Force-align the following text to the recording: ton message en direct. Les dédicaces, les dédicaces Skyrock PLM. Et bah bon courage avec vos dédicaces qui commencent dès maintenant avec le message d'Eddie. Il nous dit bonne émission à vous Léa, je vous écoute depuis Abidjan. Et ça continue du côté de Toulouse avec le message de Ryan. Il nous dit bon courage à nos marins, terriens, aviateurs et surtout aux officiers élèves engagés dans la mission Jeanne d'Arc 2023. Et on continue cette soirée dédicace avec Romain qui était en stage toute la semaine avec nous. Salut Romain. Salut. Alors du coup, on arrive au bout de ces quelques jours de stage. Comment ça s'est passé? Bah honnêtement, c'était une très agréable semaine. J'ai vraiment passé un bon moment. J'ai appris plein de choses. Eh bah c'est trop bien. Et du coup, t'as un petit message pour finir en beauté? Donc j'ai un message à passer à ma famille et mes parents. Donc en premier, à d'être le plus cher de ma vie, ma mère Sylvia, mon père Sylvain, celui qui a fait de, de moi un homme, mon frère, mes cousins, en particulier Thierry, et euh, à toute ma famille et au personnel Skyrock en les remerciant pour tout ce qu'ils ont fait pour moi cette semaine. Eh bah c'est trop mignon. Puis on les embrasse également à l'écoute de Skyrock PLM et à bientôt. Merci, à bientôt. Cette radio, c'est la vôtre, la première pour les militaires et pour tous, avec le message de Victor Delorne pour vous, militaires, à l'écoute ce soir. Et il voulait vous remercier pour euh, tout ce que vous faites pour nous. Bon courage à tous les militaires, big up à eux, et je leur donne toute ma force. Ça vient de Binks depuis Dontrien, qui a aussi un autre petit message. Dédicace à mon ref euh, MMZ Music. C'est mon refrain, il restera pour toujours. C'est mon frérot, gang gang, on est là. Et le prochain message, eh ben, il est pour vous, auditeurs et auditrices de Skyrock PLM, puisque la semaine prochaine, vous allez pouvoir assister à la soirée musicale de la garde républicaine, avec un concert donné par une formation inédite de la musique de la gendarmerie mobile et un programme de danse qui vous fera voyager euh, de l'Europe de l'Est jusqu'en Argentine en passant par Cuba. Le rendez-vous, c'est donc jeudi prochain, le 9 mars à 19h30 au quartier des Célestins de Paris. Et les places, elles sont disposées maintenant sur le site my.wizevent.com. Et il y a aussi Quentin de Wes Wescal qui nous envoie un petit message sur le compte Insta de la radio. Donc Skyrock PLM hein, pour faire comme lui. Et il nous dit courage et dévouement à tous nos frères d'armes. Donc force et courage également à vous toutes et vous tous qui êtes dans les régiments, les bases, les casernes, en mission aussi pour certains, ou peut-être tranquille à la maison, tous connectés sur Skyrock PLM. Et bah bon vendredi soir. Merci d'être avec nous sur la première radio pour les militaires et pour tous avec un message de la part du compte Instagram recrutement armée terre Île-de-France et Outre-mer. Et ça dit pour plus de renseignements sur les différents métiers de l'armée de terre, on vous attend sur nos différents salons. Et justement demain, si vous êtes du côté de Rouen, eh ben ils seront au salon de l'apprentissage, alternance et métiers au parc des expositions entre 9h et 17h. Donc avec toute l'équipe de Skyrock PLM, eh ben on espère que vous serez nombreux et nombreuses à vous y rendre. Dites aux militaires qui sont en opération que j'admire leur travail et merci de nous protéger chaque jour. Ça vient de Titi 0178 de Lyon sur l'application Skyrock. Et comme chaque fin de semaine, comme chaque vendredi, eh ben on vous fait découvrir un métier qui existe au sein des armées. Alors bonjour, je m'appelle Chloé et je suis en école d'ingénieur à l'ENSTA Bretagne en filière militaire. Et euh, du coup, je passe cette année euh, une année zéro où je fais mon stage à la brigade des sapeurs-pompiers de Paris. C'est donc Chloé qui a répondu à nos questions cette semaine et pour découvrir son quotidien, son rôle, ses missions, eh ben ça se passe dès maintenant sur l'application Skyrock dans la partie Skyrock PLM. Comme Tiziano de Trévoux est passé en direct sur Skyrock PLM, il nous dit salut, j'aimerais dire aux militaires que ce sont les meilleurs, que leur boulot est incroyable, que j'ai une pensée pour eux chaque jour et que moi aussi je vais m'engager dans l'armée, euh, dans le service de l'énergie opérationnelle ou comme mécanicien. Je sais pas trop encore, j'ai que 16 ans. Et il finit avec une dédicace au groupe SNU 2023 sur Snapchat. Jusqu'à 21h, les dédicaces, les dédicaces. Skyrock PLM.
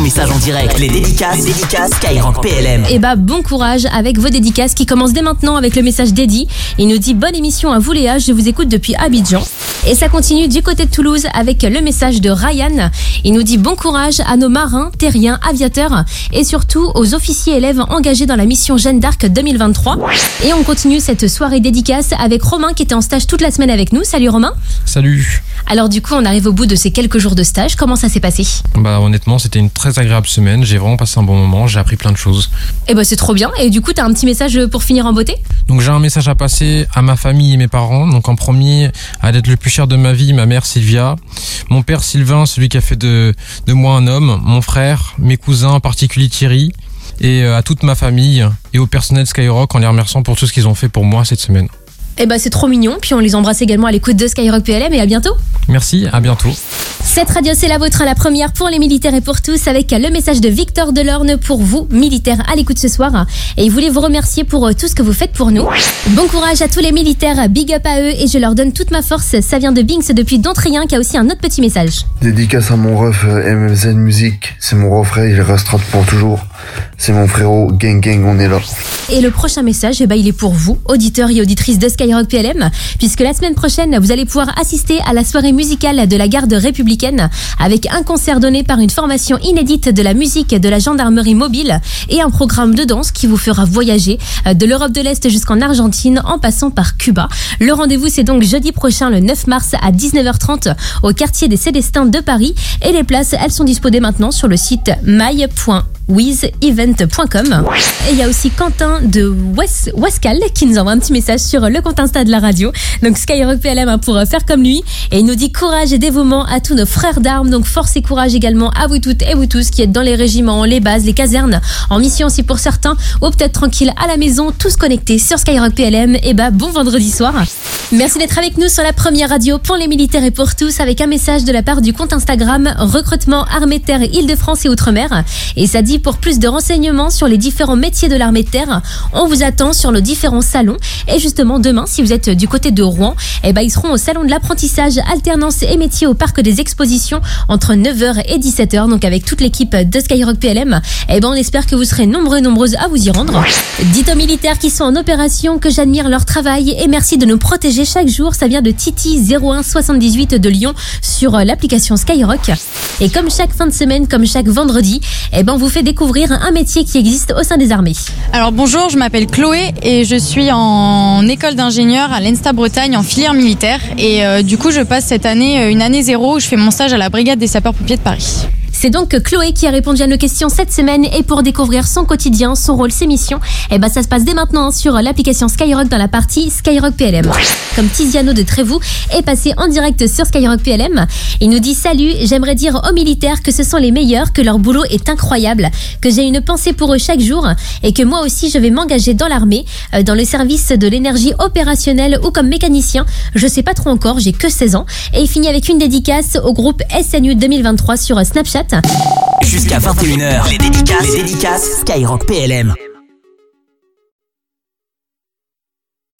ton 0.00 0.04
message 0.04 0.30
en 0.30 0.38
direct. 0.38 0.78
Les 0.78 0.88
dédicaces, 0.88 1.44
les 1.44 1.52
dédicaces 1.52 1.90
Skyrock 1.90 2.40
PLM. 2.40 2.86
Et 2.88 2.98
bah 2.98 3.16
bon 3.16 3.42
courage 3.42 3.84
avec 3.92 4.18
vos 4.18 4.30
dédicaces 4.30 4.72
qui 4.72 4.86
commencent 4.86 5.12
dès 5.12 5.20
maintenant 5.20 5.56
avec 5.56 5.76
le 5.76 5.82
message 5.82 6.14
d'Eddie. 6.14 6.48
Il 6.78 6.88
nous 6.88 6.96
dit 6.96 7.12
bonne 7.12 7.34
émission 7.34 7.70
à 7.70 7.78
vous 7.78 7.92
Léa, 7.92 8.18
je 8.18 8.32
vous 8.32 8.48
écoute 8.48 8.68
depuis 8.68 8.94
Abidjan. 8.94 9.42
Et 9.86 9.94
ça 9.94 10.08
continue 10.08 10.48
du 10.48 10.62
côté 10.62 10.86
de 10.86 10.90
Toulouse 10.90 11.26
avec 11.34 11.62
le 11.62 11.80
message 11.80 12.20
de 12.20 12.30
Ryan. 12.30 12.90
Il 13.24 13.32
nous 13.32 13.42
dit 13.42 13.58
bon 13.58 13.76
courage 13.76 14.20
à 14.26 14.36
nos 14.36 14.48
marins, 14.48 14.90
terriens, 14.98 15.38
aviateurs 15.46 16.04
et 16.32 16.44
surtout 16.44 16.90
aux 16.94 17.14
officiers 17.14 17.56
élèves 17.56 17.80
engagés 17.88 18.26
dans 18.26 18.36
la 18.36 18.46
mission 18.46 18.78
Jeanne 18.78 19.00
d'Arc 19.00 19.26
2023. 19.26 19.98
Et 20.44 20.52
on 20.54 20.62
continue 20.62 21.00
cette 21.00 21.28
soirée 21.28 21.60
dédicace 21.60 22.10
avec 22.18 22.42
Romain 22.42 22.72
qui 22.74 22.84
était 22.84 22.94
en 22.94 23.00
stage 23.02 23.26
toute 23.26 23.40
la 23.40 23.50
semaine 23.50 23.70
avec 23.70 23.92
nous. 23.92 24.04
Salut 24.04 24.28
Romain. 24.28 24.54
Salut. 24.86 25.42
Alors 25.66 25.88
du 25.88 26.02
coup, 26.02 26.14
on 26.14 26.24
arrive 26.24 26.46
au 26.46 26.52
bout 26.52 26.66
de 26.66 26.74
ces 26.74 26.90
quelques 26.90 27.18
jours 27.18 27.34
de 27.34 27.42
stage. 27.42 27.76
Comment 27.76 27.96
ça 27.96 28.08
s'est 28.08 28.20
passé? 28.20 28.46
Bah 28.76 29.00
honnêtement, 29.00 29.38
c'était 29.38 29.58
une 29.58 29.70
très 29.70 29.89
agréable 29.98 30.26
semaine. 30.26 30.64
J'ai 30.64 30.78
vraiment 30.78 30.96
passé 30.96 31.18
un 31.18 31.22
bon 31.22 31.36
moment. 31.36 31.66
J'ai 31.66 31.78
appris 31.78 31.96
plein 31.96 32.12
de 32.12 32.16
choses. 32.16 32.50
Eh 32.88 32.94
bah 32.94 33.04
c'est 33.04 33.16
trop 33.16 33.34
bien. 33.34 33.50
Et 33.60 33.70
du 33.70 33.80
coup, 33.80 33.92
t'as 33.92 34.04
un 34.04 34.12
petit 34.12 34.26
message 34.26 34.58
pour 34.66 34.82
finir 34.82 35.06
en 35.06 35.12
beauté? 35.12 35.34
Donc 35.68 35.80
j'ai 35.80 35.90
un 35.90 35.98
message 35.98 36.28
à 36.28 36.34
passer 36.34 36.86
à 36.94 37.02
ma 37.02 37.16
famille 37.16 37.54
et 37.54 37.56
mes 37.56 37.68
parents. 37.68 38.06
Donc 38.06 38.28
en 38.28 38.36
premier, 38.36 38.90
à 39.20 39.32
d'être 39.32 39.46
le 39.46 39.56
plus 39.56 39.70
cher 39.70 39.86
de 39.86 39.96
ma 39.96 40.12
vie, 40.12 40.32
ma 40.32 40.46
mère 40.46 40.66
Sylvia, 40.66 41.16
mon 41.68 41.82
père 41.82 42.02
Sylvain, 42.02 42.46
celui 42.46 42.68
qui 42.68 42.76
a 42.76 42.80
fait 42.80 42.96
de, 42.96 43.34
de 43.66 43.72
moi 43.72 43.96
un 43.96 44.06
homme, 44.06 44.40
mon 44.44 44.62
frère, 44.62 45.14
mes 45.18 45.36
cousins, 45.36 45.70
en 45.70 45.80
particulier 45.80 46.28
Thierry, 46.28 46.72
et 47.20 47.42
euh, 47.42 47.56
à 47.56 47.62
toute 47.62 47.82
ma 47.82 47.94
famille 47.94 48.46
et 48.72 48.78
au 48.78 48.86
personnel 48.86 49.26
Skyrock 49.26 49.74
en 49.74 49.78
les 49.78 49.86
remerciant 49.86 50.22
pour 50.22 50.36
tout 50.36 50.46
ce 50.46 50.52
qu'ils 50.52 50.68
ont 50.68 50.74
fait 50.74 50.88
pour 50.88 51.04
moi 51.04 51.24
cette 51.24 51.40
semaine. 51.40 51.68
Eh 52.18 52.26
bah 52.26 52.38
c'est 52.38 52.50
trop 52.50 52.66
mignon. 52.68 52.98
Puis 53.00 53.14
on 53.14 53.18
les 53.18 53.34
embrasse 53.34 53.62
également 53.62 53.86
à 53.86 53.92
l'écoute 53.92 54.16
de 54.16 54.26
Skyrock 54.26 54.62
PLM 54.64 54.92
et 54.92 55.00
à 55.00 55.06
bientôt. 55.06 55.34
Merci, 55.68 56.06
à 56.12 56.20
bientôt. 56.20 56.50
Cette 57.12 57.30
radio, 57.30 57.54
c'est 57.56 57.66
la 57.66 57.78
vôtre, 57.78 58.04
la 58.04 58.14
première 58.14 58.52
pour 58.52 58.68
les 58.68 58.78
militaires 58.78 59.16
et 59.16 59.20
pour 59.20 59.40
tous, 59.40 59.66
avec 59.66 59.90
le 59.90 60.12
message 60.12 60.40
de 60.40 60.48
Victor 60.48 60.92
Delorne 60.92 61.38
pour 61.38 61.60
vous, 61.60 61.88
militaires, 61.90 62.40
à 62.48 62.54
l'écoute 62.54 62.78
ce 62.78 62.86
soir. 62.86 63.26
Et 63.56 63.64
il 63.64 63.72
voulait 63.72 63.90
vous 63.90 63.98
remercier 63.98 64.44
pour 64.44 64.64
euh, 64.64 64.74
tout 64.78 64.86
ce 64.86 64.94
que 64.94 65.02
vous 65.02 65.12
faites 65.12 65.32
pour 65.32 65.50
nous. 65.50 65.66
Bon 66.10 66.28
courage 66.28 66.62
à 66.62 66.68
tous 66.68 66.78
les 66.78 66.92
militaires, 66.92 67.48
big 67.48 67.72
up 67.72 67.84
à 67.84 68.00
eux, 68.00 68.12
et 68.16 68.28
je 68.28 68.38
leur 68.38 68.54
donne 68.54 68.72
toute 68.72 68.92
ma 68.92 69.02
force. 69.02 69.40
Ça 69.40 69.58
vient 69.58 69.72
de 69.72 69.82
Binks 69.82 70.12
depuis 70.12 70.38
Dontrien, 70.38 70.86
qui 70.86 70.94
a 70.94 71.00
aussi 71.00 71.18
un 71.18 71.26
autre 71.26 71.40
petit 71.40 71.60
message. 71.60 72.06
Dédicace 72.22 72.70
à 72.70 72.76
mon 72.76 72.96
ref 72.96 73.24
euh, 73.26 73.56
MMZ 73.56 73.86
Music. 73.96 74.54
C'est 74.60 74.76
mon 74.76 74.96
refrain, 74.96 75.26
il 75.26 75.40
restera 75.40 75.78
pour 75.90 76.06
toujours. 76.06 76.38
C'est 76.96 77.12
mon 77.12 77.26
frérot, 77.26 77.72
gang 77.72 77.98
gang, 78.00 78.24
on 78.26 78.38
est 78.38 78.46
là. 78.48 78.60
Et 79.10 79.20
le 79.20 79.30
prochain 79.30 79.62
message, 79.62 80.00
eh 80.00 80.06
ben, 80.06 80.16
il 80.16 80.28
est 80.28 80.32
pour 80.32 80.52
vous, 80.52 80.78
auditeurs 80.84 81.30
et 81.30 81.40
auditrices 81.40 81.78
de 81.78 81.88
Skyrock 81.88 82.28
PLM, 82.28 82.70
puisque 82.98 83.20
la 83.20 83.32
semaine 83.32 83.54
prochaine, 83.54 83.98
vous 83.98 84.12
allez 84.12 84.26
pouvoir 84.26 84.56
assister 84.60 84.98
à 85.06 85.14
la 85.14 85.24
soirée 85.24 85.52
musicale 85.52 86.06
de 86.06 86.16
la 86.16 86.28
garde 86.28 86.52
républicaine, 86.52 87.09
avec 87.58 87.86
un 87.92 88.02
concert 88.02 88.40
donné 88.40 88.62
par 88.62 88.78
une 88.78 88.90
formation 88.90 89.38
inédite 89.38 89.88
de 89.88 90.02
la 90.02 90.14
musique 90.14 90.54
de 90.54 90.68
la 90.68 90.78
gendarmerie 90.78 91.34
mobile 91.34 91.80
et 92.08 92.20
un 92.20 92.30
programme 92.30 92.74
de 92.74 92.84
danse 92.84 93.10
qui 93.10 93.26
vous 93.26 93.36
fera 93.36 93.64
voyager 93.64 94.18
euh, 94.46 94.54
de 94.54 94.66
l'Europe 94.66 94.92
de 94.92 95.00
l'Est 95.00 95.28
jusqu'en 95.28 95.60
Argentine 95.60 96.22
en 96.24 96.38
passant 96.38 96.70
par 96.70 96.96
Cuba. 96.96 97.28
Le 97.60 97.72
rendez-vous, 97.72 98.08
c'est 98.08 98.24
donc 98.24 98.42
jeudi 98.42 98.72
prochain, 98.72 99.10
le 99.10 99.20
9 99.20 99.46
mars 99.46 99.74
à 99.80 99.92
19h30 99.92 100.74
au 101.02 101.12
quartier 101.12 101.48
des 101.48 101.56
Célestins 101.56 102.06
de 102.06 102.20
Paris. 102.20 102.54
Et 102.86 102.92
les 102.92 103.04
places, 103.04 103.34
elles 103.34 103.52
sont 103.52 103.64
disposées 103.64 104.00
maintenant 104.00 104.30
sur 104.30 104.48
le 104.48 104.56
site 104.56 104.90
my.wizevent.com. 106.08 107.66
Et 108.08 108.12
il 108.12 108.18
y 108.18 108.22
a 108.22 108.28
aussi 108.28 108.50
Quentin 108.50 109.00
de 109.02 109.26
Wes 109.56 109.90
Wescal 109.94 110.38
qui 110.54 110.66
nous 110.66 110.78
envoie 110.78 110.92
un 110.92 110.98
petit 110.98 111.12
message 111.12 111.40
sur 111.40 111.68
le 111.68 111.80
compte 111.80 112.00
Insta 112.00 112.24
de 112.24 112.30
la 112.30 112.40
radio. 112.40 112.72
Donc 113.02 113.18
Skyrock 113.18 113.60
PLM 113.60 113.88
hein, 113.88 113.98
pour 113.98 114.20
faire 114.28 114.44
comme 114.44 114.62
lui. 114.62 114.82
Et 115.10 115.18
il 115.18 115.26
nous 115.26 115.34
dit 115.34 115.52
courage 115.52 115.92
et 115.92 115.98
dévouement 115.98 116.44
à 116.46 116.60
tous 116.60 116.74
nos 116.74 116.86
frères 116.86 117.20
d'armes. 117.20 117.50
Donc 117.50 117.64
force 117.64 117.96
et 117.96 118.02
courage 118.02 118.34
également 118.34 118.70
à 118.70 118.86
vous 118.86 118.98
toutes 118.98 119.22
et 119.22 119.34
vous 119.34 119.46
tous 119.46 119.70
qui 119.70 119.82
êtes 119.82 119.92
dans 119.92 120.02
les 120.02 120.14
régiments, 120.14 120.64
les 120.64 120.80
bases, 120.80 121.04
les 121.04 121.14
casernes, 121.14 121.60
en 121.90 121.98
mission 121.98 122.26
aussi 122.26 122.42
pour 122.42 122.58
certains, 122.58 122.96
ou 123.22 123.30
peut-être 123.30 123.52
tranquille 123.52 123.92
à 124.02 124.06
la 124.06 124.16
maison, 124.16 124.52
tous 124.56 124.76
connectés 124.76 125.18
sur 125.18 125.38
Skyrock 125.38 125.74
PLM. 125.74 126.16
Et 126.22 126.34
bah 126.34 126.50
bon 126.50 126.70
vendredi 126.70 127.10
soir. 127.10 127.34
Merci 127.92 128.18
d'être 128.18 128.38
avec 128.38 128.56
nous 128.56 128.68
sur 128.68 128.84
la 128.84 128.92
première 128.92 129.30
radio 129.30 129.58
pour 129.58 129.76
les 129.76 129.88
militaires 129.88 130.24
et 130.24 130.30
pour 130.30 130.54
tous 130.54 130.80
avec 130.80 131.00
un 131.00 131.06
message 131.06 131.44
de 131.44 131.52
la 131.52 131.62
part 131.62 131.80
du 131.80 131.92
compte 131.92 132.12
Instagram 132.12 132.72
recrutement 132.78 133.44
armée 133.44 133.80
terre 133.80 134.02
Île-de-France 134.02 134.64
et 134.64 134.68
Outre-mer. 134.68 135.24
Et 135.56 135.66
ça 135.66 135.82
dit 135.82 135.89
pour 135.98 136.18
plus 136.18 136.38
de 136.38 136.48
renseignements 136.48 137.10
sur 137.10 137.26
les 137.26 137.38
différents 137.38 137.76
métiers 137.76 138.08
de 138.08 138.16
l'armée 138.16 138.42
de 138.42 138.48
terre, 138.48 138.82
on 139.12 139.26
vous 139.26 139.42
attend 139.42 139.72
sur 139.72 139.92
nos 139.92 140.00
différents 140.00 140.40
salons. 140.40 140.76
Et 141.08 141.18
justement 141.18 141.58
demain, 141.58 141.84
si 141.86 142.02
vous 142.02 142.12
êtes 142.12 142.30
du 142.30 142.48
côté 142.48 142.70
de 142.70 142.82
Rouen, 142.82 143.16
eh 143.44 143.52
ben 143.52 143.62
ils 143.62 143.70
seront 143.70 143.92
au 143.92 143.96
salon 143.96 144.24
de 144.24 144.30
l'apprentissage, 144.30 144.98
alternance 145.10 145.62
et 145.62 145.76
métiers 145.76 146.06
au 146.06 146.14
parc 146.14 146.40
des 146.40 146.60
expositions 146.60 147.20
entre 147.48 147.74
9h 147.74 148.22
et 148.26 148.38
17h. 148.38 148.88
Donc 148.88 149.04
avec 149.04 149.24
toute 149.24 149.40
l'équipe 149.40 149.74
de 149.74 150.00
Skyrock 150.00 150.36
PLM, 150.38 150.80
eh 151.08 151.20
ben 151.20 151.28
on 151.28 151.34
espère 151.34 151.66
que 151.66 151.74
vous 151.74 151.84
serez 151.84 152.06
nombreux 152.06 152.38
et 152.38 152.42
nombreuses 152.42 152.76
à 152.76 152.88
vous 152.88 152.96
y 152.96 153.10
rendre. 153.10 153.42
Dites 153.92 154.10
aux 154.12 154.16
militaires 154.16 154.58
qui 154.58 154.70
sont 154.70 154.84
en 154.84 154.96
opération 154.96 155.58
que 155.58 155.70
j'admire 155.70 156.08
leur 156.08 156.24
travail 156.24 156.76
et 156.78 156.88
merci 156.88 157.18
de 157.18 157.26
nous 157.26 157.38
protéger 157.38 157.84
chaque 157.84 158.08
jour. 158.08 158.34
Ça 158.34 158.46
vient 158.46 158.62
de 158.62 158.70
Titi 158.70 159.20
0178 159.20 160.34
de 160.34 160.48
Lyon 160.48 160.74
sur 161.02 161.32
l'application 161.32 161.96
Skyrock. 161.96 162.50
Et 163.00 163.08
comme 163.08 163.30
chaque 163.30 163.54
fin 163.54 163.66
de 163.66 163.72
semaine, 163.72 164.06
comme 164.06 164.26
chaque 164.26 164.46
vendredi, 164.46 165.00
eh 165.32 165.42
ben 165.42 165.54
on 165.54 165.56
vous 165.56 165.70
fait 165.70 165.82
découvrir 165.82 166.30
un 166.32 166.50
métier 166.50 166.84
qui 166.84 166.98
existe 166.98 167.32
au 167.38 167.42
sein 167.42 167.56
des 167.56 167.72
armées. 167.72 167.94
Alors 168.32 168.52
bonjour, 168.52 168.90
je 168.90 168.98
m'appelle 168.98 169.26
Chloé 169.26 169.72
et 169.82 170.04
je 170.04 170.16
suis 170.16 170.50
en 170.52 171.26
école 171.26 171.54
d'ingénieur 171.54 172.12
à 172.12 172.20
l'ENSTA 172.20 172.52
Bretagne 172.52 172.96
en 172.96 173.02
filière 173.02 173.32
militaire. 173.32 173.80
Et 173.96 174.24
euh, 174.24 174.42
du 174.42 174.58
coup, 174.58 174.70
je 174.70 174.82
passe 174.82 175.06
cette 175.06 175.24
année 175.24 175.62
euh, 175.62 175.70
une 175.70 175.82
année 175.82 176.02
zéro 176.02 176.36
où 176.36 176.40
je 176.40 176.46
fais 176.46 176.56
mon 176.56 176.70
stage 176.70 176.92
à 176.92 176.98
la 176.98 177.08
brigade 177.08 177.38
des 177.38 177.46
sapeurs-pompiers 177.46 177.96
de 177.96 178.02
Paris. 178.02 178.46
C'est 178.82 178.88
donc 178.88 179.14
Chloé 179.22 179.52
qui 179.52 179.66
a 179.66 179.70
répondu 179.70 180.00
à 180.00 180.06
nos 180.06 180.16
questions 180.16 180.48
cette 180.48 180.72
semaine 180.72 181.04
et 181.04 181.22
pour 181.22 181.42
découvrir 181.42 181.86
son 181.86 182.06
quotidien, 182.06 182.54
son 182.54 182.76
rôle, 182.76 182.90
ses 182.90 183.06
missions, 183.06 183.38
eh 183.70 183.78
ben 183.78 183.90
ça 183.90 184.02
se 184.02 184.08
passe 184.08 184.24
dès 184.24 184.32
maintenant 184.32 184.70
sur 184.70 184.94
l'application 184.94 185.48
Skyrock 185.48 185.88
dans 185.88 185.98
la 185.98 186.08
partie 186.08 186.48
Skyrock 186.48 186.94
PLM. 186.94 187.30
Comme 187.76 187.88
Tiziano 187.90 188.32
de 188.32 188.40
Trévoux 188.40 188.80
est 189.14 189.20
passé 189.20 189.52
en 189.58 189.68
direct 189.68 190.08
sur 190.08 190.24
Skyrock 190.24 190.62
PLM, 190.62 191.06
il 191.42 191.50
nous 191.50 191.58
dit 191.58 191.74
salut, 191.74 192.10
j'aimerais 192.22 192.54
dire 192.54 192.80
aux 192.88 192.94
militaires 192.94 193.42
que 193.42 193.52
ce 193.52 193.64
sont 193.64 193.76
les 193.76 193.90
meilleurs, 193.90 194.32
que 194.32 194.40
leur 194.40 194.58
boulot 194.58 194.84
est 194.84 195.10
incroyable, 195.10 195.68
que 196.00 196.08
j'ai 196.08 196.22
une 196.22 196.40
pensée 196.40 196.72
pour 196.72 196.94
eux 196.94 196.98
chaque 196.98 197.20
jour 197.20 197.46
et 197.82 197.92
que 197.92 198.02
moi 198.02 198.22
aussi 198.24 198.48
je 198.48 198.56
vais 198.56 198.70
m'engager 198.70 199.12
dans 199.12 199.28
l'armée, 199.28 199.66
euh, 199.92 200.02
dans 200.02 200.14
le 200.14 200.24
service 200.24 200.68
de 200.70 200.88
l'énergie 200.88 201.34
opérationnelle 201.38 202.18
ou 202.24 202.30
comme 202.30 202.48
mécanicien. 202.48 203.04
Je 203.34 203.46
sais 203.46 203.62
pas 203.62 203.74
trop 203.74 203.90
encore, 203.90 204.20
j'ai 204.20 204.32
que 204.32 204.48
16 204.48 204.74
ans. 204.74 204.86
Et 205.12 205.20
il 205.20 205.28
finit 205.28 205.48
avec 205.48 205.68
une 205.68 205.76
dédicace 205.76 206.38
au 206.42 206.54
groupe 206.54 206.82
SNU 207.06 207.34
2023 207.34 207.98
sur 207.98 208.24
Snapchat. 208.24 208.69
Jusqu'à 209.42 209.78
21h, 209.78 210.50
les 210.50 210.58
dédicaces, 210.58 211.12
les 211.12 211.22
dédicaces. 211.22 211.80
Skyrock 211.80 212.26
PLM. 212.26 212.74